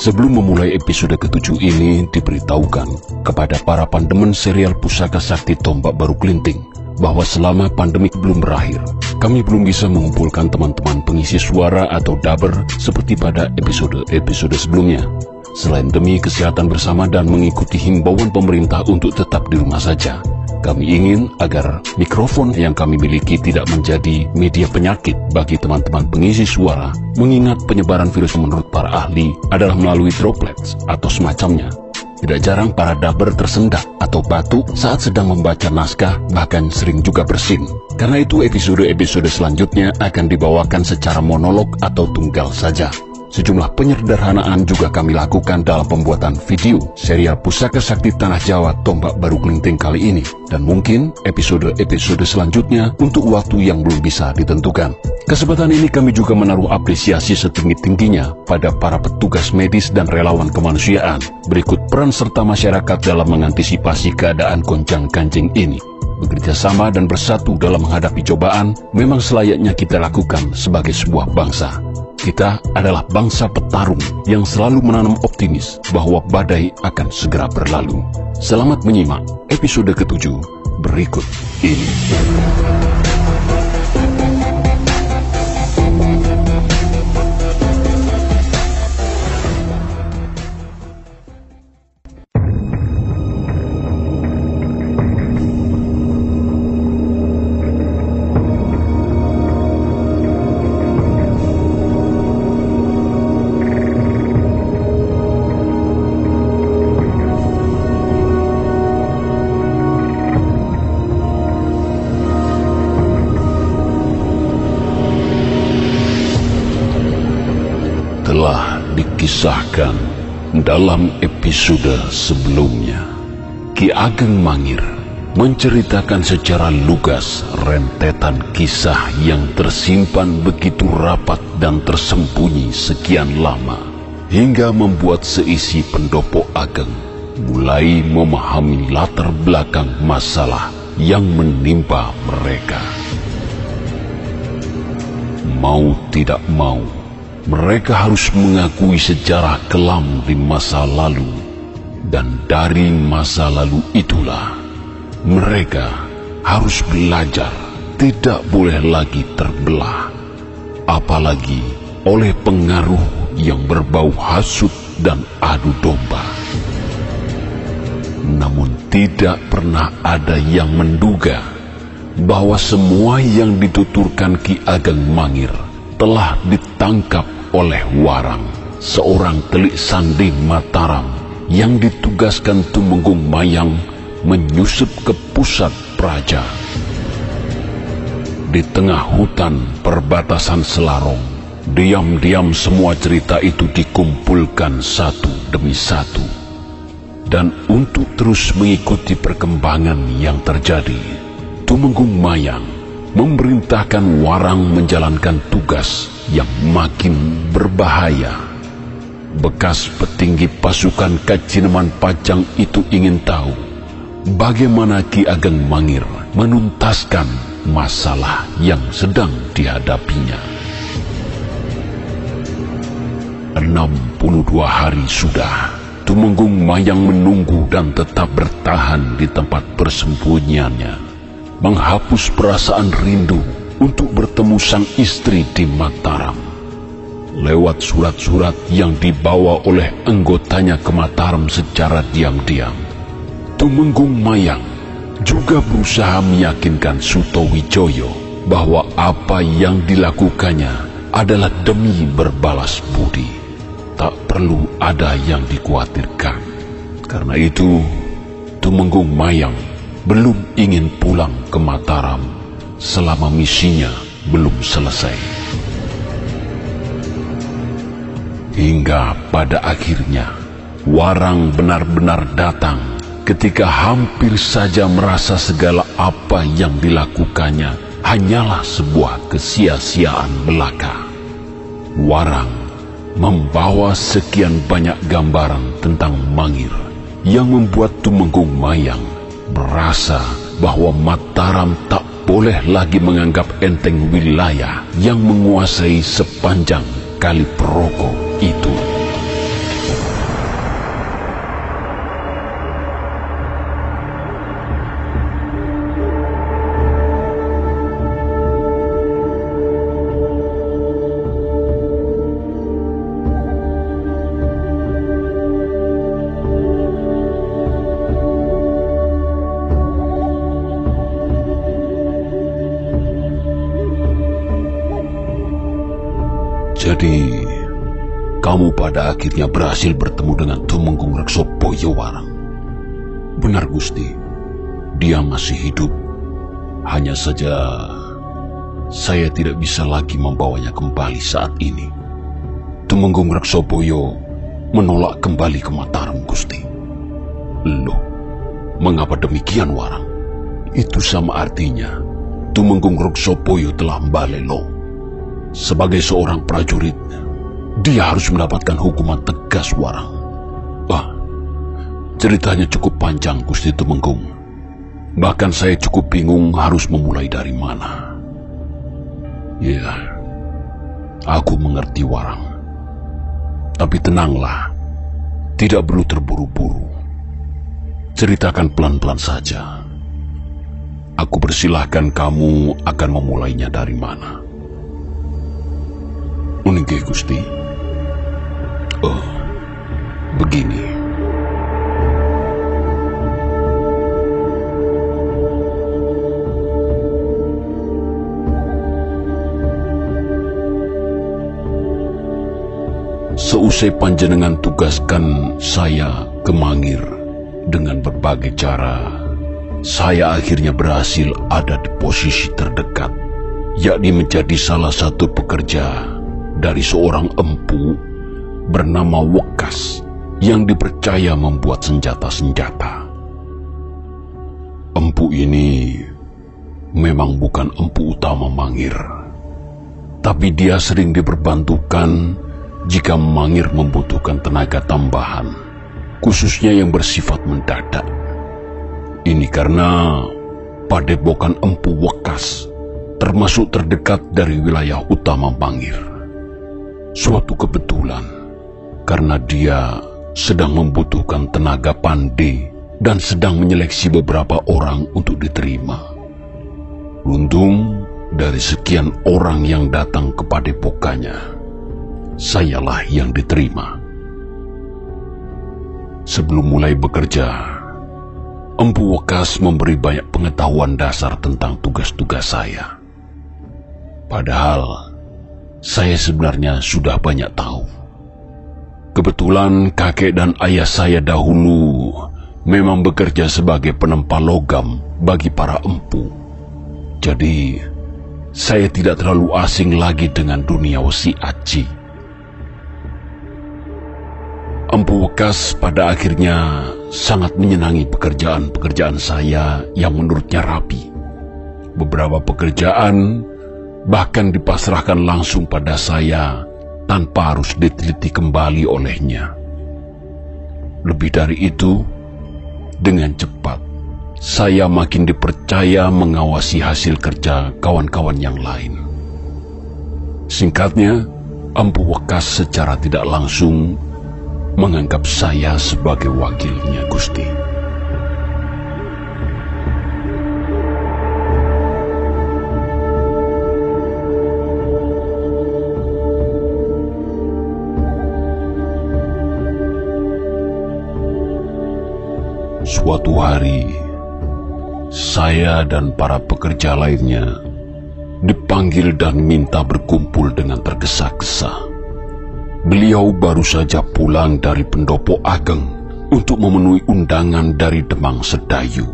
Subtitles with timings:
[0.00, 6.64] Sebelum memulai episode ketujuh ini diberitahukan kepada para pandemen serial Pusaka Sakti Tombak Baru Kelinting
[6.96, 8.80] bahwa selama pandemik belum berakhir,
[9.20, 15.04] kami belum bisa mengumpulkan teman-teman pengisi suara atau daber seperti pada episode-episode sebelumnya.
[15.52, 20.24] Selain demi kesehatan bersama dan mengikuti himbauan pemerintah untuk tetap di rumah saja,
[20.60, 26.92] kami ingin agar mikrofon yang kami miliki tidak menjadi media penyakit bagi teman-teman pengisi suara,
[27.16, 31.72] mengingat penyebaran virus menurut para ahli adalah melalui droplets atau semacamnya.
[32.20, 37.64] Tidak jarang para daber tersendak atau batuk saat sedang membaca naskah, bahkan sering juga bersin.
[37.96, 42.92] Karena itu episode-episode selanjutnya akan dibawakan secara monolog atau tunggal saja.
[43.30, 49.38] Sejumlah penyederhanaan juga kami lakukan dalam pembuatan video serial Pusaka Sakti Tanah Jawa Tombak Baru
[49.38, 50.26] Kelinting kali ini.
[50.50, 54.98] Dan mungkin episode-episode selanjutnya untuk waktu yang belum bisa ditentukan.
[55.30, 61.22] Kesempatan ini kami juga menaruh apresiasi setinggi-tingginya pada para petugas medis dan relawan kemanusiaan.
[61.46, 65.78] Berikut peran serta masyarakat dalam mengantisipasi keadaan gonjang ganjing ini
[66.20, 71.80] bekerja sama dan bersatu dalam menghadapi cobaan memang selayaknya kita lakukan sebagai sebuah bangsa.
[72.20, 73.96] Kita adalah bangsa petarung
[74.28, 78.04] yang selalu menanam optimis bahwa badai akan segera berlalu.
[78.36, 80.36] Selamat menyimak episode ketujuh
[80.84, 81.24] berikut
[81.64, 81.88] ini.
[119.00, 119.96] Dikisahkan
[120.60, 123.00] dalam episode sebelumnya.
[123.72, 124.84] Ki Ageng Mangir
[125.40, 133.80] menceritakan secara lugas rentetan kisah yang tersimpan begitu rapat dan tersembunyi sekian lama
[134.28, 136.92] hingga membuat seisi pendopo Ageng
[137.40, 140.68] mulai memahami latar belakang masalah
[141.00, 142.84] yang menimpa mereka.
[145.56, 146.99] Mau tidak mau,
[147.48, 151.24] mereka harus mengakui sejarah kelam di masa lalu,
[152.12, 154.60] dan dari masa lalu itulah
[155.24, 156.04] mereka
[156.44, 157.48] harus belajar
[157.96, 160.12] tidak boleh lagi terbelah,
[160.84, 161.64] apalagi
[162.04, 166.24] oleh pengaruh yang berbau hasut dan adu domba.
[168.20, 171.40] Namun, tidak pernah ada yang menduga
[172.20, 175.69] bahwa semua yang dituturkan Ki Ageng Mangir
[176.00, 178.48] telah ditangkap oleh Warang,
[178.80, 181.04] seorang telik sandi Mataram
[181.52, 183.76] yang ditugaskan Tumenggung Mayang
[184.24, 185.68] menyusup ke pusat
[186.00, 186.40] Praja.
[188.48, 191.20] Di tengah hutan perbatasan Selarong,
[191.76, 196.24] diam-diam semua cerita itu dikumpulkan satu demi satu.
[197.28, 200.96] Dan untuk terus mengikuti perkembangan yang terjadi,
[201.68, 202.79] Tumenggung Mayang
[203.10, 208.38] memerintahkan Warang menjalankan tugas yang makin berbahaya.
[209.30, 213.54] Bekas petinggi pasukan Kacineman Pajang itu ingin tahu
[214.34, 216.02] bagaimana Ki Ageng Mangir
[216.34, 217.26] menuntaskan
[217.70, 220.38] masalah yang sedang dihadapinya.
[223.60, 225.74] 62 hari sudah
[226.06, 231.09] Tumenggung Mayang menunggu dan tetap bertahan di tempat persembunyiannya
[231.60, 233.40] menghapus perasaan rindu
[233.80, 236.36] untuk bertemu sang istri di Mataram.
[237.36, 242.74] Lewat surat-surat yang dibawa oleh anggotanya ke Mataram secara diam-diam,
[243.60, 244.64] Tumenggung Mayang
[245.20, 248.08] juga berusaha meyakinkan Suto Wijoyo
[248.48, 253.28] bahwa apa yang dilakukannya adalah demi berbalas budi.
[254.00, 256.40] Tak perlu ada yang dikhawatirkan.
[257.04, 257.84] Karena itu,
[258.64, 259.69] Tumenggung Mayang
[260.08, 262.24] belum ingin pulang ke Mataram
[262.80, 263.92] selama misinya
[264.32, 265.16] belum selesai.
[268.56, 270.40] Hingga pada akhirnya,
[270.88, 272.80] Warang benar-benar datang
[273.28, 281.04] ketika hampir saja merasa segala apa yang dilakukannya hanyalah sebuah kesia-siaan belaka.
[282.00, 282.48] Warang
[283.20, 286.72] membawa sekian banyak gambaran tentang Mangir
[287.28, 289.04] yang membuat Tumenggung Mayang
[289.54, 290.22] merasa
[290.58, 296.84] bahwa Mataram tak boleh lagi menganggap enteng wilayah yang menguasai sepanjang
[297.18, 298.89] kali Peroko itu.
[329.20, 332.24] Akhirnya berhasil bertemu dengan Tumenggung Rekso Boyowarang.
[333.36, 334.16] Benar Gusti,
[334.96, 335.92] dia masih hidup.
[336.88, 337.52] Hanya saja
[338.88, 341.92] saya tidak bisa lagi membawanya kembali saat ini.
[342.88, 344.16] Tumenggung Reksoboyo
[344.72, 346.64] menolak kembali ke Mataram, Gusti.
[347.68, 348.00] Loh,
[348.80, 350.08] mengapa demikian, Warang?
[350.72, 352.00] Itu sama artinya
[352.56, 354.64] Tumenggung Reksoboyo telah balelo.
[355.52, 356.96] Sebagai seorang prajurit,
[357.78, 360.10] dia harus mendapatkan hukuman tegas, Warang.
[360.90, 361.06] Wah,
[362.18, 364.26] ceritanya cukup panjang, Gusti Tumenggung.
[365.14, 368.18] Bahkan saya cukup bingung harus memulai dari mana.
[369.62, 369.94] Ya,
[371.30, 372.42] aku mengerti, Warang.
[373.78, 374.74] Tapi tenanglah,
[375.54, 376.84] tidak perlu terburu-buru.
[378.18, 379.80] Ceritakan pelan-pelan saja.
[381.16, 384.40] Aku persilahkan kamu akan memulainya dari mana.
[386.64, 387.59] Uningke Gusti.
[389.00, 389.24] Oh,
[390.36, 390.84] begini.
[403.40, 407.00] Seusai panjenengan tugaskan saya ke Mangir
[407.72, 409.16] dengan berbagai cara,
[409.80, 413.08] saya akhirnya berhasil ada di posisi terdekat,
[413.80, 416.04] yakni menjadi salah satu pekerja
[416.60, 418.09] dari seorang empu
[418.70, 420.06] bernama Wekas
[420.38, 423.02] yang dipercaya membuat senjata-senjata.
[424.94, 425.98] Empu ini
[426.94, 428.94] memang bukan empu utama Mangir,
[430.22, 432.38] tapi dia sering diperbantukan
[432.86, 435.52] jika Mangir membutuhkan tenaga tambahan,
[436.24, 438.06] khususnya yang bersifat mendadak.
[439.26, 440.22] Ini karena
[440.88, 442.64] padepokan Empu Wekas
[443.20, 445.94] termasuk terdekat dari wilayah utama Mangir.
[447.12, 448.39] Suatu kebetulan,
[449.10, 449.98] karena dia
[450.38, 452.70] sedang membutuhkan tenaga pandai
[453.02, 456.14] dan sedang menyeleksi beberapa orang untuk diterima.
[457.26, 458.06] Untung
[458.38, 461.34] dari sekian orang yang datang ke padepokannya,
[462.38, 463.98] sayalah yang diterima.
[466.22, 467.50] Sebelum mulai bekerja,
[468.78, 472.94] Empu Wekas memberi banyak pengetahuan dasar tentang tugas-tugas saya.
[474.30, 475.10] Padahal,
[475.82, 477.99] saya sebenarnya sudah banyak tahu.
[479.20, 482.08] Kebetulan kakek dan ayah saya dahulu
[482.64, 486.32] memang bekerja sebagai penempa logam bagi para empu.
[487.20, 487.76] Jadi,
[488.56, 491.84] saya tidak terlalu asing lagi dengan dunia wesi aci.
[494.88, 501.12] Empu Wekas pada akhirnya sangat menyenangi pekerjaan-pekerjaan saya yang menurutnya rapi.
[501.92, 503.44] Beberapa pekerjaan
[504.08, 506.69] bahkan dipasrahkan langsung pada saya
[507.10, 509.50] tanpa harus diteliti kembali olehnya.
[511.02, 512.06] Lebih dari itu,
[513.02, 513.82] dengan cepat
[514.38, 519.02] saya makin dipercaya mengawasi hasil kerja kawan-kawan yang lain.
[520.46, 521.26] Singkatnya,
[521.74, 523.98] Empu Wekas secara tidak langsung
[524.78, 527.69] menganggap saya sebagai wakilnya Gusti.
[543.10, 543.90] Suatu hari,
[545.10, 547.58] saya dan para pekerja lainnya
[548.46, 551.90] dipanggil dan minta berkumpul dengan tergesa-gesa.
[552.86, 555.90] Beliau baru saja pulang dari pendopo ageng
[556.30, 559.10] untuk memenuhi undangan dari Demang Sedayu.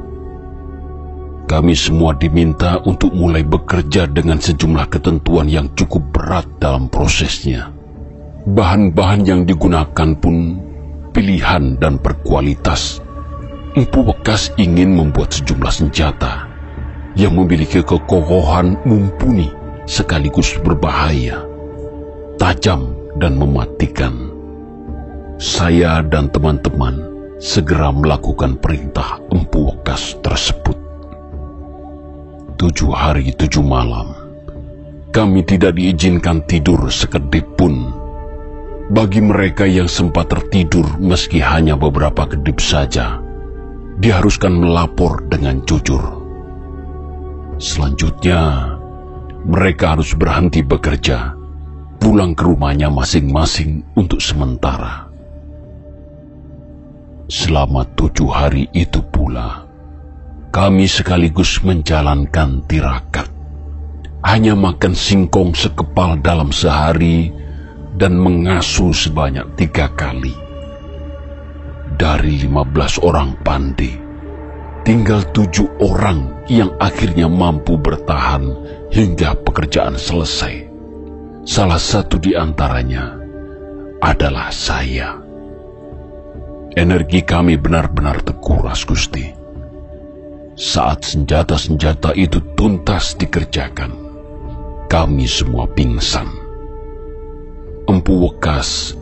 [1.48, 7.72] Kami semua diminta untuk mulai bekerja dengan sejumlah ketentuan yang cukup berat dalam prosesnya.
[8.44, 10.60] Bahan-bahan yang digunakan pun
[11.16, 13.05] pilihan dan berkualitas.
[13.76, 16.48] Empu Bekas ingin membuat sejumlah senjata
[17.12, 19.52] yang memiliki kekokohan mumpuni
[19.84, 21.44] sekaligus berbahaya,
[22.40, 24.32] tajam dan mematikan.
[25.36, 27.04] Saya dan teman-teman
[27.36, 30.80] segera melakukan perintah Empu Wekas tersebut.
[32.56, 34.16] Tujuh hari tujuh malam,
[35.12, 37.92] kami tidak diizinkan tidur sekedip pun.
[38.88, 43.25] Bagi mereka yang sempat tertidur meski hanya beberapa kedip saja,
[43.96, 46.02] diharuskan melapor dengan jujur.
[47.56, 48.74] Selanjutnya,
[49.46, 51.32] mereka harus berhenti bekerja
[51.96, 55.08] pulang ke rumahnya masing-masing untuk sementara.
[57.26, 59.66] Selama tujuh hari itu pula,
[60.54, 63.26] kami sekaligus menjalankan tirakat.
[64.22, 67.30] Hanya makan singkong sekepal dalam sehari
[67.98, 70.45] dan mengasuh sebanyak tiga kali.
[71.96, 73.96] Dari lima belas orang pandai,
[74.84, 78.52] tinggal tujuh orang yang akhirnya mampu bertahan
[78.92, 80.68] hingga pekerjaan selesai.
[81.48, 83.16] Salah satu di antaranya
[84.04, 85.16] adalah saya.
[86.76, 89.32] Energi kami benar-benar terkuras, Gusti.
[90.52, 93.96] Saat senjata-senjata itu tuntas dikerjakan,
[94.84, 96.28] kami semua pingsan.
[97.88, 98.92] Empu Wekas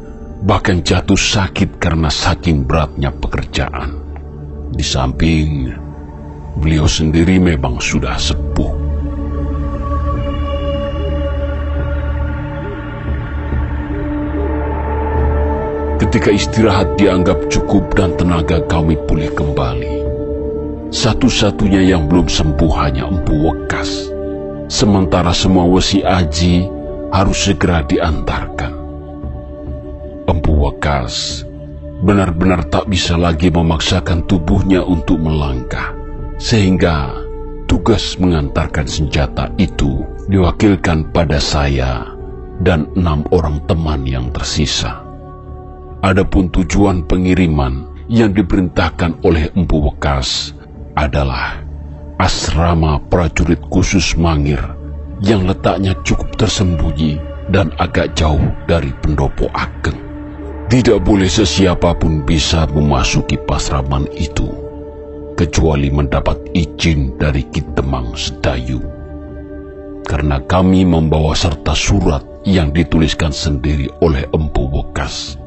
[0.44, 3.96] bahkan jatuh sakit karena saking beratnya pekerjaan.
[4.76, 5.72] Di samping,
[6.60, 8.72] beliau sendiri memang sudah sepuh.
[15.96, 20.04] Ketika istirahat dianggap cukup dan tenaga kami pulih kembali.
[20.94, 24.12] Satu-satunya yang belum sembuh hanya Empu Wekas.
[24.70, 26.68] Sementara semua wesi aji
[27.10, 28.83] harus segera diantarkan.
[30.24, 31.44] Empu Wekas
[32.04, 35.92] benar-benar tak bisa lagi memaksakan tubuhnya untuk melangkah.
[36.40, 37.12] Sehingga
[37.68, 42.08] tugas mengantarkan senjata itu diwakilkan pada saya
[42.60, 45.00] dan enam orang teman yang tersisa.
[46.04, 50.52] Adapun tujuan pengiriman yang diperintahkan oleh Empu Wekas
[50.92, 51.64] adalah
[52.20, 54.60] asrama prajurit khusus Mangir
[55.24, 57.16] yang letaknya cukup tersembunyi
[57.48, 60.03] dan agak jauh dari pendopo ageng.
[60.74, 64.50] Tidak boleh sesiapapun bisa memasuki pasraman itu,
[65.38, 68.82] kecuali mendapat izin dari Kitemang Sedayu.
[70.02, 75.38] Karena kami membawa serta surat yang dituliskan sendiri oleh Empu Wekas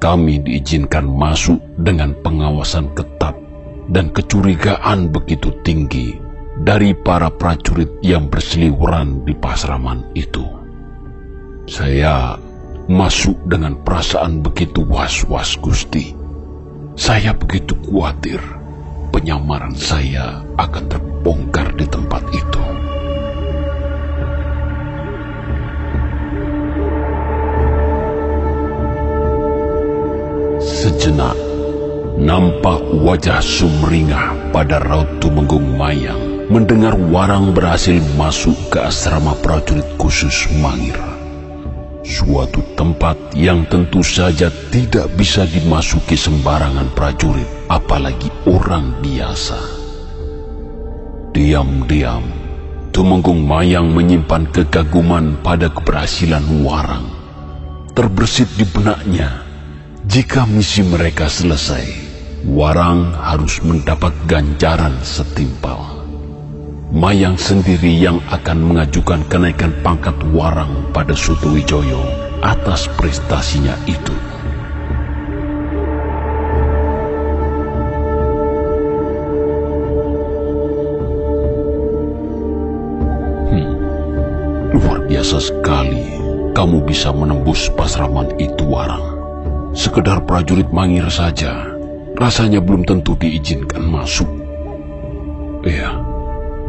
[0.00, 3.36] kami diizinkan masuk dengan pengawasan ketat
[3.92, 6.16] dan kecurigaan begitu tinggi
[6.64, 10.42] dari para prajurit yang berseliweran di pasraman itu.
[11.68, 12.34] Saya
[12.90, 16.10] masuk dengan perasaan begitu was-was Gusti.
[16.98, 18.42] Saya begitu khawatir
[19.14, 22.64] penyamaran saya akan terbongkar di tempat itu.
[30.58, 31.38] Sejenak,
[32.18, 40.50] nampak wajah sumringah pada raut Tumenggung Mayang mendengar Warang berhasil masuk ke asrama prajurit khusus
[40.58, 41.09] Mangir.
[42.10, 49.54] Suatu tempat yang tentu saja tidak bisa dimasuki sembarangan prajurit, apalagi orang biasa.
[51.30, 52.26] Diam-diam,
[52.90, 57.06] Tumenggung Mayang menyimpan kegaguman pada keberhasilan Warang.
[57.94, 59.46] Terbersit di benaknya
[60.10, 61.86] jika misi mereka selesai,
[62.42, 65.79] Warang harus mendapat ganjaran setimpal.
[66.90, 72.02] Mayang sendiri yang akan mengajukan kenaikan pangkat Warang pada Sutowijoyo
[72.42, 74.10] atas prestasinya itu.
[83.54, 83.70] Hmm,
[84.74, 86.10] luar biasa sekali
[86.58, 89.14] kamu bisa menembus pasraman itu, Warang.
[89.78, 91.70] Sekedar prajurit mangir saja,
[92.18, 94.26] rasanya belum tentu diizinkan masuk.
[95.62, 96.09] Iya,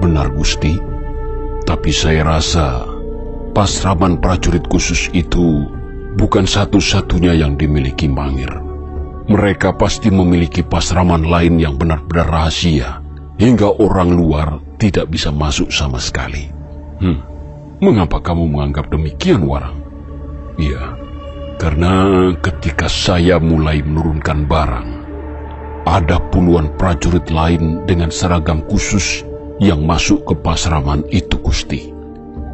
[0.02, 0.82] benar Gusti.
[1.62, 2.90] Tapi saya rasa
[3.54, 5.70] pasraman prajurit khusus itu
[6.18, 8.50] bukan satu-satunya yang dimiliki Mangir.
[9.30, 13.00] Mereka pasti memiliki pasraman lain yang benar-benar rahasia,
[13.38, 16.50] hingga orang luar tidak bisa masuk sama sekali.
[17.00, 17.22] Hmm,
[17.80, 19.78] mengapa kamu menganggap demikian, Warang?
[20.60, 20.98] Iya,
[21.62, 21.94] karena
[22.42, 24.90] ketika saya mulai menurunkan barang,
[25.88, 29.24] ada puluhan prajurit lain dengan seragam khusus
[29.62, 31.94] yang masuk ke pasraman itu Gusti.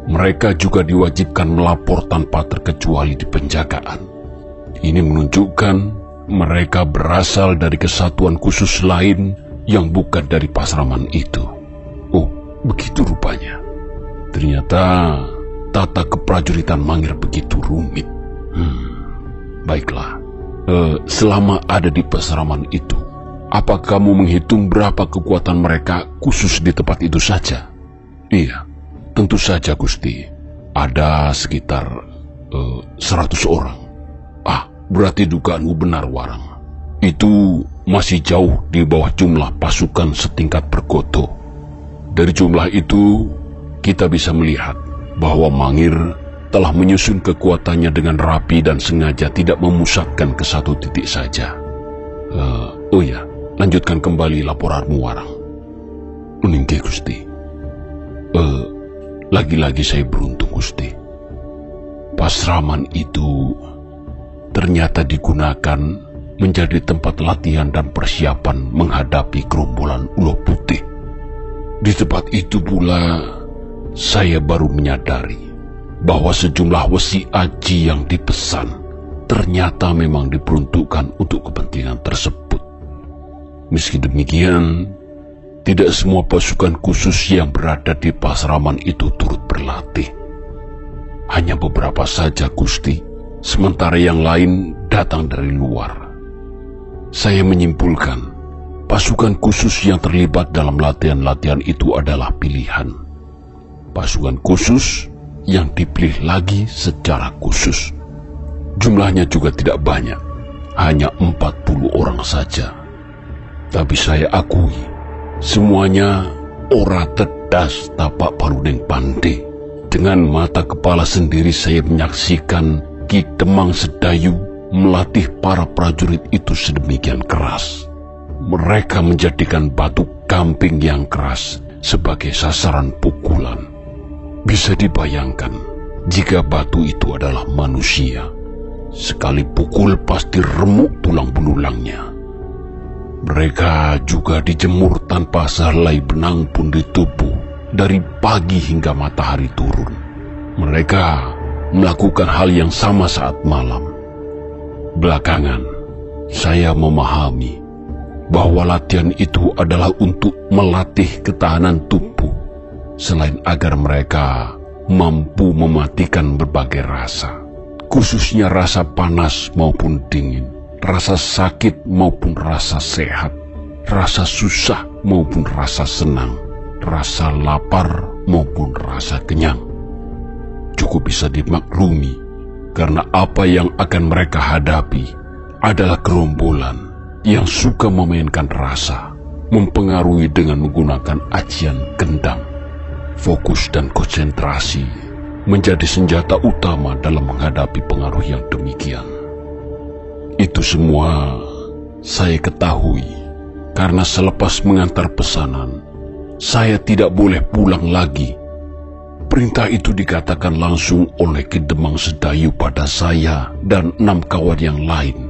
[0.08, 4.00] Mereka juga diwajibkan melapor tanpa terkecuali di penjagaan.
[4.84, 5.76] Ini menunjukkan
[6.28, 9.32] mereka berasal dari kesatuan khusus lain
[9.64, 11.44] yang bukan dari pasraman itu.
[12.12, 12.28] Oh,
[12.64, 13.56] begitu rupanya.
[14.32, 14.84] Ternyata
[15.72, 18.04] tata keprajuritan Mangir begitu rumit.
[18.52, 18.88] Hmm.
[19.64, 20.16] Baiklah,
[20.68, 22.96] uh, selama ada di peseraman itu,
[23.48, 27.72] apa kamu menghitung berapa kekuatan mereka khusus di tempat itu saja?
[28.28, 28.68] Iya,
[29.16, 30.28] tentu saja Gusti.
[30.76, 31.88] Ada sekitar
[32.52, 33.78] uh, seratus orang.
[34.44, 36.44] Ah, berarti dugaanmu benar, Warang.
[37.00, 41.32] Itu masih jauh di bawah jumlah pasukan setingkat pergoto.
[42.12, 43.26] Dari jumlah itu,
[43.80, 44.76] kita bisa melihat
[45.16, 45.94] bahwa Mangir
[46.48, 51.56] telah menyusun kekuatannya dengan rapi dan sengaja tidak memusatkan ke satu titik saja.
[52.28, 53.27] Uh, oh ya,
[53.58, 55.30] lanjutkan kembali laporanmu, Warang.
[56.46, 57.26] Meninggi, Gusti.
[58.32, 58.62] Uh,
[59.34, 60.94] lagi-lagi saya beruntung, Gusti.
[62.14, 63.54] Pasraman itu
[64.54, 65.78] ternyata digunakan
[66.38, 70.82] menjadi tempat latihan dan persiapan menghadapi gerombolan ulo putih.
[71.82, 73.22] Di tempat itu pula,
[73.94, 75.50] saya baru menyadari
[76.02, 78.86] bahwa sejumlah wesi aji yang dipesan
[79.26, 82.47] ternyata memang diperuntukkan untuk kepentingan tersebut.
[83.68, 84.88] Meski demikian,
[85.68, 90.08] tidak semua pasukan khusus yang berada di Pasraman itu turut berlatih.
[91.28, 93.04] Hanya beberapa saja Gusti,
[93.44, 96.08] sementara yang lain datang dari luar.
[97.12, 98.32] Saya menyimpulkan,
[98.88, 102.88] pasukan khusus yang terlibat dalam latihan-latihan itu adalah pilihan.
[103.92, 105.12] Pasukan khusus
[105.44, 107.92] yang dipilih lagi secara khusus.
[108.80, 110.16] Jumlahnya juga tidak banyak,
[110.80, 112.87] hanya 40 orang saja.
[113.68, 114.72] Tapi saya akui,
[115.44, 116.24] semuanya
[116.72, 119.44] ora tedas tapak parudeng pandai.
[119.88, 124.36] Dengan mata kepala sendiri saya menyaksikan Ki Demang Sedayu
[124.68, 127.88] melatih para prajurit itu sedemikian keras.
[128.44, 133.64] Mereka menjadikan batu gamping yang keras sebagai sasaran pukulan.
[134.44, 135.52] Bisa dibayangkan
[136.08, 138.28] jika batu itu adalah manusia.
[138.92, 142.07] Sekali pukul pasti remuk tulang belulangnya.
[143.18, 147.34] Mereka juga dijemur tanpa sehelai benang pun di tubuh
[147.74, 149.90] dari pagi hingga matahari turun.
[150.58, 151.06] Mereka
[151.74, 153.90] melakukan hal yang sama saat malam.
[154.98, 155.62] Belakangan,
[156.30, 157.58] saya memahami
[158.28, 162.32] bahwa latihan itu adalah untuk melatih ketahanan tubuh,
[163.00, 164.54] selain agar mereka
[164.88, 167.40] mampu mematikan berbagai rasa,
[167.88, 170.48] khususnya rasa panas maupun dingin,
[170.82, 173.34] rasa sakit maupun rasa sehat,
[173.86, 176.48] rasa susah maupun rasa senang
[176.82, 179.58] rasa lapar maupun rasa kenyang.
[180.78, 182.14] Cukup bisa dimaklumi
[182.72, 185.10] karena apa yang akan mereka hadapi
[185.58, 186.88] adalah gerombolan
[187.26, 189.10] yang suka memainkan rasa,
[189.50, 192.40] mempengaruhi dengan menggunakan ajian kendang.
[193.18, 194.86] Fokus dan konsentrasi
[195.50, 199.17] menjadi senjata utama dalam menghadapi pengaruh yang demikian.
[200.38, 201.34] Itu semua
[201.98, 203.02] saya ketahui
[203.74, 205.82] karena selepas mengantar pesanan,
[206.38, 208.38] saya tidak boleh pulang lagi.
[209.26, 215.26] Perintah itu dikatakan langsung oleh Kedemang Sedayu pada saya dan enam kawan yang lain.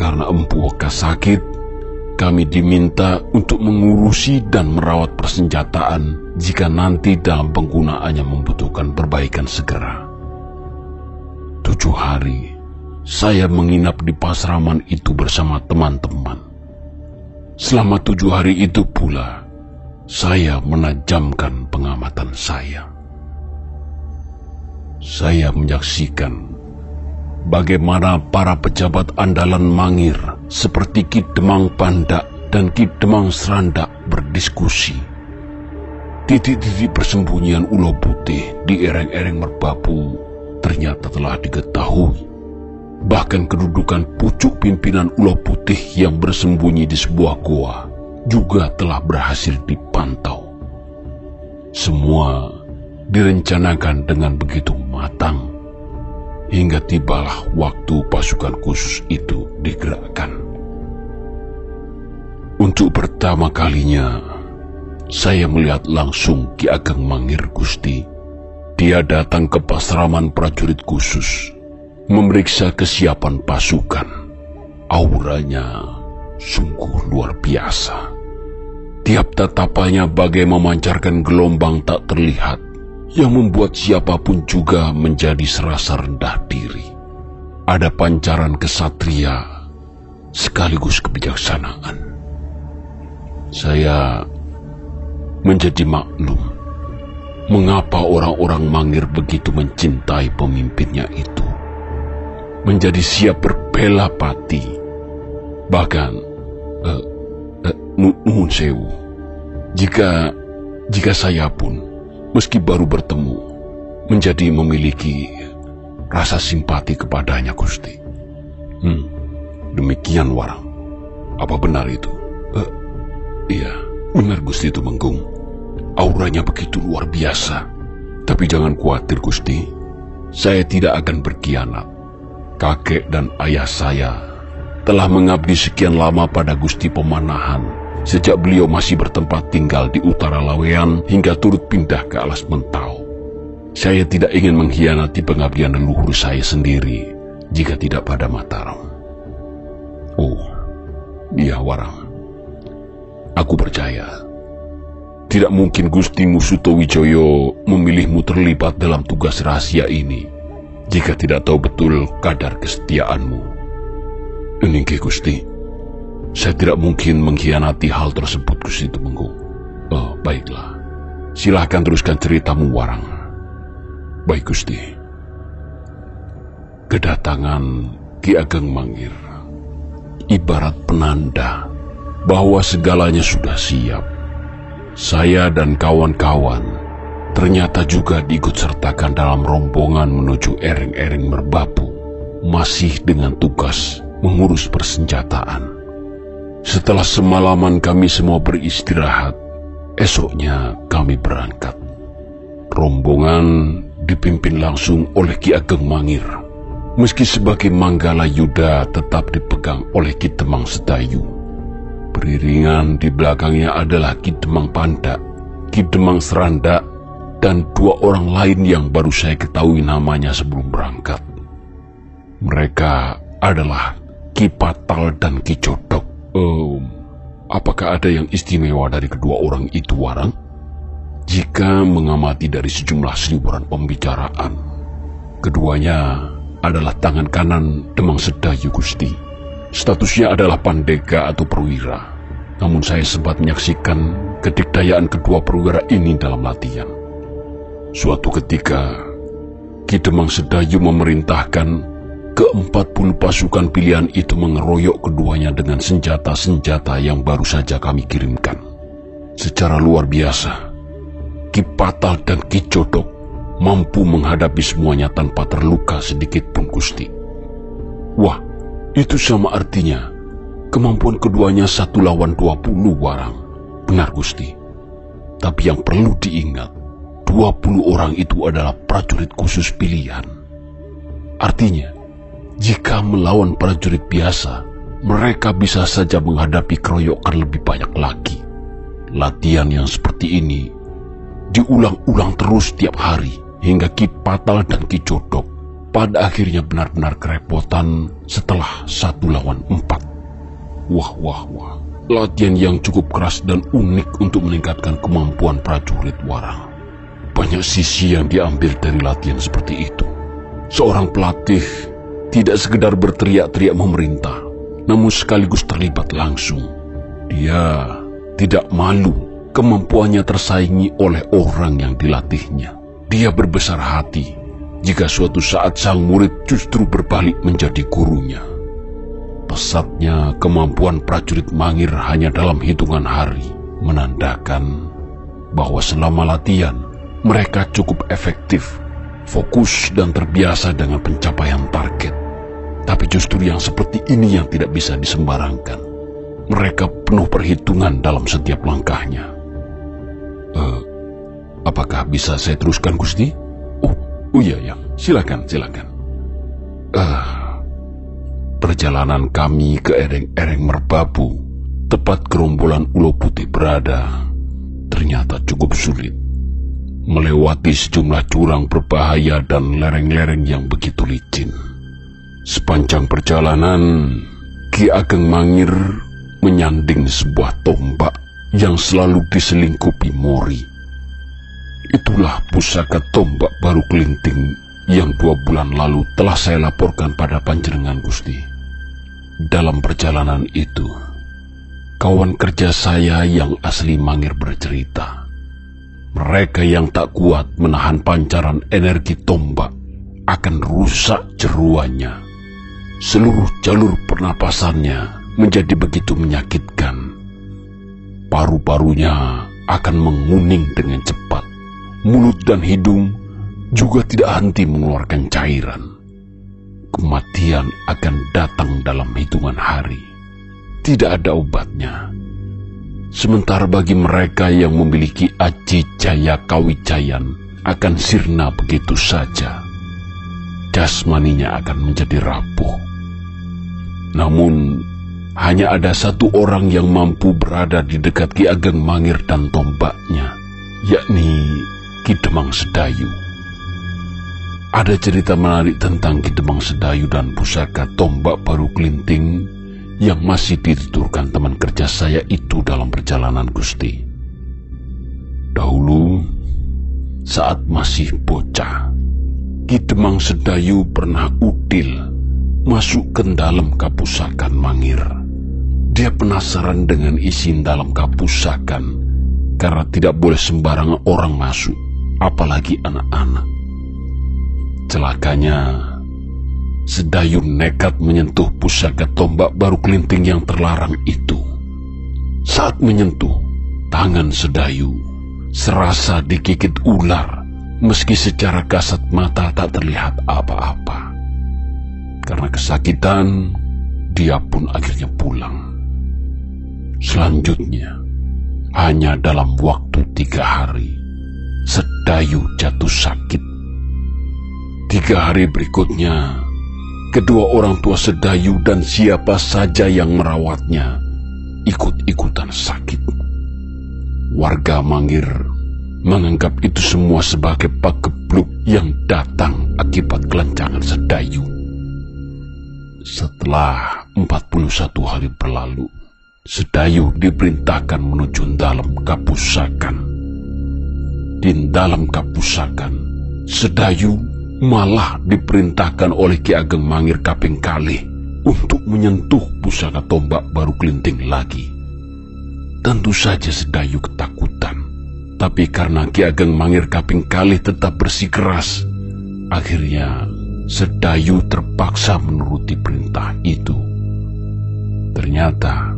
[0.00, 1.40] Karena Empu Weka sakit,
[2.16, 10.08] kami diminta untuk mengurusi dan merawat persenjataan jika nanti dalam penggunaannya membutuhkan perbaikan segera.
[11.64, 12.59] Tujuh hari,
[13.04, 16.36] saya menginap di pasraman itu bersama teman-teman.
[17.60, 19.44] Selama tujuh hari itu pula,
[20.08, 22.88] saya menajamkan pengamatan saya.
[25.00, 26.50] Saya menyaksikan
[27.48, 30.16] bagaimana para pejabat andalan Mangir
[30.52, 34.96] seperti Ki Demang Pandak dan Ki Demang Serandak berdiskusi.
[36.28, 40.14] Titik-titik persembunyian ulo putih di ereng-ereng merbabu
[40.62, 42.29] ternyata telah diketahui.
[43.00, 47.88] Bahkan kedudukan pucuk pimpinan ulo putih yang bersembunyi di sebuah goa
[48.28, 50.52] juga telah berhasil dipantau.
[51.72, 52.52] Semua
[53.08, 55.48] direncanakan dengan begitu matang
[56.50, 60.34] hingga tibalah waktu pasukan khusus itu digerakkan.
[62.60, 64.20] Untuk pertama kalinya,
[65.08, 68.04] saya melihat langsung Ki Ageng Mangir Gusti.
[68.76, 71.56] Dia datang ke pasraman prajurit khusus,
[72.10, 74.26] memeriksa kesiapan pasukan.
[74.90, 75.86] Auranya
[76.42, 78.10] sungguh luar biasa.
[79.06, 82.58] Tiap tatapannya bagai memancarkan gelombang tak terlihat
[83.14, 86.90] yang membuat siapa pun juga menjadi serasa rendah diri.
[87.70, 89.46] Ada pancaran kesatria
[90.34, 92.10] sekaligus kebijaksanaan.
[93.54, 94.26] Saya
[95.46, 96.38] menjadi maklum
[97.50, 101.49] mengapa orang-orang Mangir begitu mencintai pemimpinnya itu.
[102.64, 104.62] Menjadi siap berbela pati.
[105.70, 106.12] Bahkan
[106.84, 107.02] uh,
[108.50, 108.88] sewu.
[109.78, 110.34] Jika
[110.90, 111.78] jika saya pun
[112.34, 113.38] meski baru bertemu
[114.10, 115.30] menjadi memiliki
[116.10, 117.94] rasa simpati kepadanya Gusti.
[118.82, 119.06] Hmm,
[119.78, 120.66] demikian warang.
[121.38, 122.10] Apa benar itu?
[122.50, 122.70] Uh,
[123.46, 123.70] iya,
[124.10, 125.22] benar Gusti itu menggung.
[125.94, 127.70] Auranya begitu luar biasa.
[128.26, 129.70] Tapi jangan khawatir Gusti,
[130.34, 131.86] saya tidak akan berkhianat.
[132.60, 134.20] Kakek dan ayah saya
[134.84, 137.64] telah mengabdi sekian lama pada Gusti Pemanahan
[138.04, 143.00] sejak beliau masih bertempat tinggal di utara Lawean hingga turut pindah ke Alas Mentau.
[143.72, 147.16] Saya tidak ingin mengkhianati pengabdian leluhur saya sendiri
[147.48, 148.92] jika tidak pada Mataram.
[150.20, 150.44] Oh,
[151.32, 152.12] dia Warang.
[153.40, 154.04] Aku percaya.
[155.32, 160.39] Tidak mungkin Gusti Musuto Wijoyo memilihmu terlibat dalam tugas rahasia ini
[160.90, 163.40] jika tidak tahu betul kadar kesetiaanmu.
[164.60, 165.40] Eningke Gusti,
[166.36, 169.32] saya tidak mungkin mengkhianati hal tersebut Gusti Tumenggung.
[169.90, 170.76] Oh, baiklah.
[171.32, 173.06] Silahkan teruskan ceritamu, Warang.
[174.26, 174.76] Baik, Gusti.
[176.90, 177.64] Kedatangan
[178.20, 179.14] Ki Ageng Mangir
[180.30, 181.66] ibarat penanda
[182.24, 184.06] bahwa segalanya sudah siap.
[184.94, 186.62] Saya dan kawan-kawan
[187.32, 191.88] ternyata juga diikut sertakan dalam rombongan menuju ereng-ereng merbabu,
[192.44, 195.80] masih dengan tugas mengurus persenjataan.
[196.60, 199.32] Setelah semalaman kami semua beristirahat,
[199.96, 201.72] esoknya kami berangkat.
[202.70, 206.24] Rombongan dipimpin langsung oleh Ki Ageng Mangir.
[207.00, 211.22] Meski sebagai Manggala Yuda tetap dipegang oleh Ki Temang Sedayu.
[212.12, 215.16] Beriringan di belakangnya adalah Ki Demang Panda,
[215.72, 216.82] Ki Demang Seranda,
[217.40, 221.24] dan dua orang lain yang baru saya ketahui namanya sebelum berangkat.
[222.44, 223.96] Mereka adalah
[224.36, 226.04] Ki Patal dan Ki Jodok.
[226.36, 226.84] Um,
[227.48, 230.32] apakah ada yang istimewa dari kedua orang itu, Warang?
[231.24, 234.52] Jika mengamati dari sejumlah seliburan pembicaraan,
[235.40, 236.28] keduanya
[236.60, 239.08] adalah tangan kanan Demang Sedayu Gusti.
[239.70, 242.20] Statusnya adalah pandega atau perwira.
[242.60, 244.12] Namun saya sempat menyaksikan
[244.44, 246.99] kedikdayaan kedua perwira ini dalam latihan.
[247.90, 249.02] Suatu ketika,
[249.90, 251.68] Ki Demang Sedayu memerintahkan
[252.38, 258.62] ke-40 pasukan pilihan itu mengeroyok keduanya dengan senjata-senjata yang baru saja kami kirimkan.
[259.34, 260.70] Secara luar biasa,
[261.50, 263.10] Ki Patal dan Ki Jodok
[263.58, 267.10] mampu menghadapi semuanya tanpa terluka sedikit pun Gusti.
[268.14, 268.38] Wah,
[268.94, 270.14] itu sama artinya
[270.70, 273.34] kemampuan keduanya satu lawan dua puluh warang.
[273.90, 274.54] Benar Gusti.
[275.42, 276.70] Tapi yang perlu diingat,
[277.30, 280.26] dua puluh orang itu adalah prajurit khusus pilihan.
[281.38, 281.94] Artinya,
[282.58, 284.66] jika melawan prajurit biasa,
[285.06, 288.42] mereka bisa saja menghadapi keroyokan lebih banyak lagi.
[289.14, 290.74] Latihan yang seperti ini
[291.54, 295.46] diulang-ulang terus tiap hari hingga Ki Patal dan Ki Jodok
[295.94, 300.02] pada akhirnya benar-benar kerepotan setelah satu lawan empat.
[300.90, 301.74] Wah, wah, wah.
[302.10, 306.69] Latihan yang cukup keras dan unik untuk meningkatkan kemampuan prajurit warang.
[307.32, 310.06] Banyak sisi yang diambil dari latihan seperti itu.
[310.70, 311.62] Seorang pelatih
[312.30, 314.38] tidak sekedar berteriak-teriak memerintah,
[314.86, 316.62] namun sekaligus terlibat langsung.
[317.30, 317.94] Dia
[318.38, 322.78] tidak malu kemampuannya tersaingi oleh orang yang dilatihnya.
[323.10, 324.38] Dia berbesar hati
[324.86, 328.40] jika suatu saat sang murid justru berbalik menjadi gurunya.
[329.50, 333.42] Pesatnya kemampuan prajurit Mangir hanya dalam hitungan hari
[333.82, 334.86] menandakan
[335.50, 336.78] bahwa selama latihan
[337.20, 338.80] mereka cukup efektif,
[339.28, 342.14] fokus dan terbiasa dengan pencapaian target.
[342.88, 345.78] Tapi justru yang seperti ini yang tidak bisa disembarangkan.
[346.50, 349.30] Mereka penuh perhitungan dalam setiap langkahnya.
[350.56, 350.82] Uh,
[351.62, 353.30] apakah bisa saya teruskan, Gusti?
[353.84, 353.94] Oh,
[354.34, 354.74] oh iya, ya.
[354.98, 355.86] Silakan, silakan.
[356.90, 357.62] Uh,
[358.58, 361.38] perjalanan kami ke ereng-ereng merbabu,
[361.86, 364.26] tepat gerombolan ulo putih berada,
[364.90, 366.29] ternyata cukup sulit.
[367.00, 371.48] Melewati sejumlah curang berbahaya dan lereng-lereng yang begitu licin.
[372.44, 374.12] Sepanjang perjalanan,
[374.68, 375.72] Ki Ageng Mangir
[376.44, 378.20] menyanding sebuah tombak
[378.52, 380.60] yang selalu diselingkupi Mori.
[381.88, 384.52] Itulah pusaka tombak baru kelinting
[384.90, 388.36] yang dua bulan lalu telah saya laporkan pada panjenengan Gusti.
[389.40, 390.84] Dalam perjalanan itu,
[391.96, 395.29] kawan kerja saya yang asli Mangir bercerita.
[396.14, 399.70] Mereka yang tak kuat menahan pancaran energi tombak
[400.26, 402.30] akan rusak jeruannya
[403.00, 407.16] Seluruh jalur pernapasannya menjadi begitu menyakitkan.
[408.28, 411.40] Paru-parunya akan menguning dengan cepat.
[412.04, 413.16] Mulut dan hidung
[413.72, 415.96] juga tidak henti mengeluarkan cairan.
[416.92, 420.04] Kematian akan datang dalam hitungan hari.
[420.84, 422.12] Tidak ada obatnya.
[423.10, 427.34] Sementara bagi mereka yang memiliki aji jaya kawijayan
[427.66, 429.60] akan sirna begitu saja.
[430.70, 432.90] Jasmaninya akan menjadi rapuh
[434.10, 434.82] namun,
[435.38, 440.34] hanya ada satu orang yang mampu berada di dekat Ki Ageng Mangir dan tombaknya,
[440.90, 441.30] yakni
[442.02, 443.06] Ki Demang Sedayu.
[444.70, 449.50] ada cerita menarik tentang Kidemang Sedayu dan pusaka tombak baru kelinting
[450.00, 454.00] yang masih dituturkan teman kerja saya itu dalam perjalanan Gusti.
[455.52, 456.24] Dahulu,
[457.28, 458.88] saat masih bocah,
[459.68, 462.00] Kidemang Sedayu pernah udil
[462.64, 464.98] masuk ke dalam kapusakan Mangir.
[465.92, 469.04] Dia penasaran dengan isi dalam kapusakan
[469.60, 471.76] karena tidak boleh sembarangan orang masuk,
[472.24, 473.44] apalagi anak-anak.
[474.88, 475.76] Celakanya,
[476.90, 481.38] Sedayu nekat menyentuh pusaka tombak baru kelinting yang terlarang itu.
[482.42, 483.38] Saat menyentuh,
[483.94, 484.90] tangan Sedayu
[485.54, 487.46] serasa dikikit ular,
[487.78, 491.14] meski secara kasat mata tak terlihat apa-apa.
[492.26, 493.54] Karena kesakitan,
[494.10, 495.70] dia pun akhirnya pulang.
[496.98, 498.02] Selanjutnya,
[498.74, 500.90] hanya dalam waktu tiga hari,
[501.70, 503.42] Sedayu jatuh sakit
[504.90, 506.49] Tiga hari berikutnya,
[507.10, 511.02] kedua orang tua Sedayu dan siapa saja yang merawatnya
[511.66, 513.02] ikut-ikutan sakit.
[514.30, 515.26] Warga Mangir
[516.00, 521.44] menganggap itu semua sebagai pakebluk yang datang akibat kelancangan Sedayu.
[523.02, 525.90] Setelah 41 hari berlalu,
[526.46, 529.96] Sedayu diperintahkan menuju dalam kapusakan.
[531.40, 532.92] Di dalam kapusakan,
[533.50, 538.04] Sedayu malah diperintahkan oleh Ki Ageng Mangir Kaping Kali
[538.44, 541.72] untuk menyentuh pusaka tombak baru kelinting lagi.
[542.84, 544.84] Tentu saja Sedayu ketakutan,
[545.40, 548.84] tapi karena Ki Ageng Mangir Kaping Kali tetap bersikeras,
[549.48, 550.28] akhirnya
[550.68, 553.76] Sedayu terpaksa menuruti perintah itu.
[555.16, 555.96] Ternyata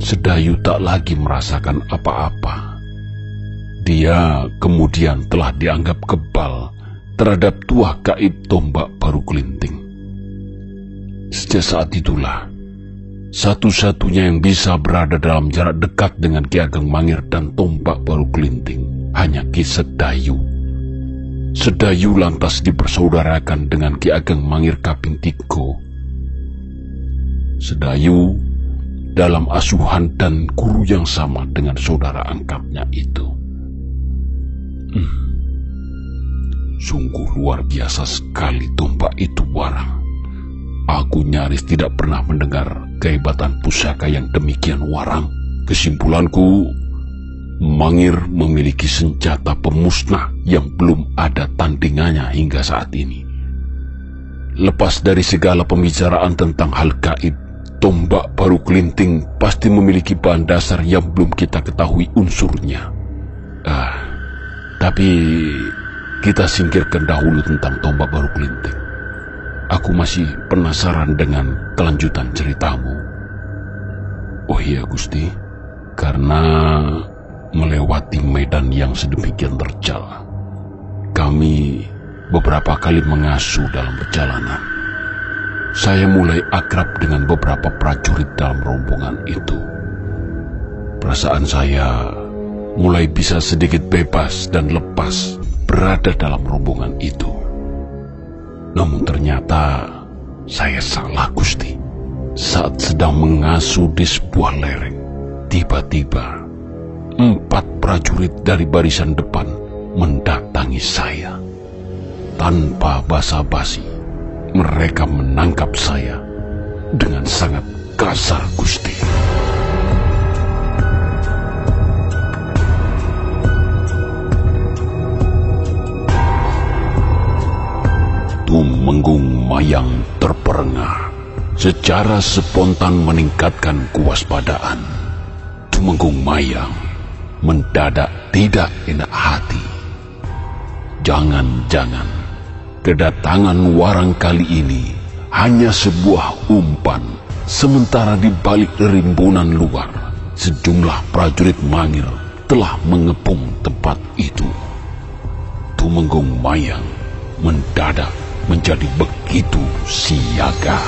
[0.00, 2.80] Sedayu tak lagi merasakan apa-apa.
[3.84, 6.75] Dia kemudian telah dianggap kebal
[7.16, 9.76] terhadap tuah gaib tombak baru kelinting.
[11.32, 12.46] Sejak saat itulah,
[13.32, 19.12] satu-satunya yang bisa berada dalam jarak dekat dengan Ki Ageng Mangir dan tombak baru kelinting
[19.16, 20.38] hanya Ki Sedayu.
[21.56, 25.80] Sedayu lantas dipersaudarakan dengan Ki Ageng Mangir Kaping Tiko.
[27.56, 28.36] Sedayu
[29.16, 33.24] dalam asuhan dan guru yang sama dengan saudara angkatnya itu.
[34.92, 35.25] Hmm.
[36.76, 40.04] Sungguh luar biasa sekali tombak itu warang.
[40.86, 45.26] Aku nyaris tidak pernah mendengar kehebatan pusaka yang demikian warang.
[45.66, 46.70] Kesimpulanku,
[47.56, 53.24] Mangir memiliki senjata pemusnah yang belum ada tandingannya hingga saat ini.
[54.60, 57.32] Lepas dari segala pembicaraan tentang hal gaib,
[57.80, 62.92] tombak baru kelinting pasti memiliki bahan dasar yang belum kita ketahui unsurnya.
[63.64, 64.04] Ah,
[64.76, 65.08] tapi
[66.24, 68.78] kita singkirkan dahulu tentang tombak baru kelinting.
[69.66, 72.94] Aku masih penasaran dengan kelanjutan ceritamu.
[74.46, 75.26] Oh iya Gusti,
[75.98, 76.42] karena
[77.50, 80.06] melewati medan yang sedemikian terjal,
[81.10, 81.82] kami
[82.30, 84.62] beberapa kali mengasuh dalam perjalanan.
[85.76, 89.58] Saya mulai akrab dengan beberapa prajurit dalam rombongan itu.
[91.02, 92.08] Perasaan saya
[92.80, 97.28] mulai bisa sedikit bebas dan lepas berada dalam rombongan itu.
[98.78, 99.90] Namun ternyata
[100.46, 101.74] saya salah Gusti.
[102.36, 104.98] Saat sedang mengasuh di sebuah lereng,
[105.48, 106.44] tiba-tiba
[107.16, 109.48] empat prajurit dari barisan depan
[109.96, 111.40] mendatangi saya.
[112.36, 113.80] Tanpa basa-basi,
[114.52, 116.20] mereka menangkap saya
[116.92, 117.64] dengan sangat
[117.96, 118.85] kasar Gusti.
[128.86, 131.10] Tumenggung Mayang terperengah
[131.58, 134.78] secara spontan meningkatkan kewaspadaan.
[135.74, 136.70] Tumenggung Mayang
[137.42, 139.58] mendadak tidak enak hati.
[141.02, 142.06] Jangan-jangan
[142.86, 144.94] kedatangan warang kali ini
[145.34, 147.02] hanya sebuah umpan,
[147.50, 149.90] sementara di balik rimbunan luar,
[150.38, 152.06] sejumlah prajurit mangir
[152.46, 154.46] telah mengepung tempat itu.
[155.74, 156.86] Tumenggung Mayang
[157.42, 158.14] mendadak
[158.46, 160.78] menjadi begitu siaga.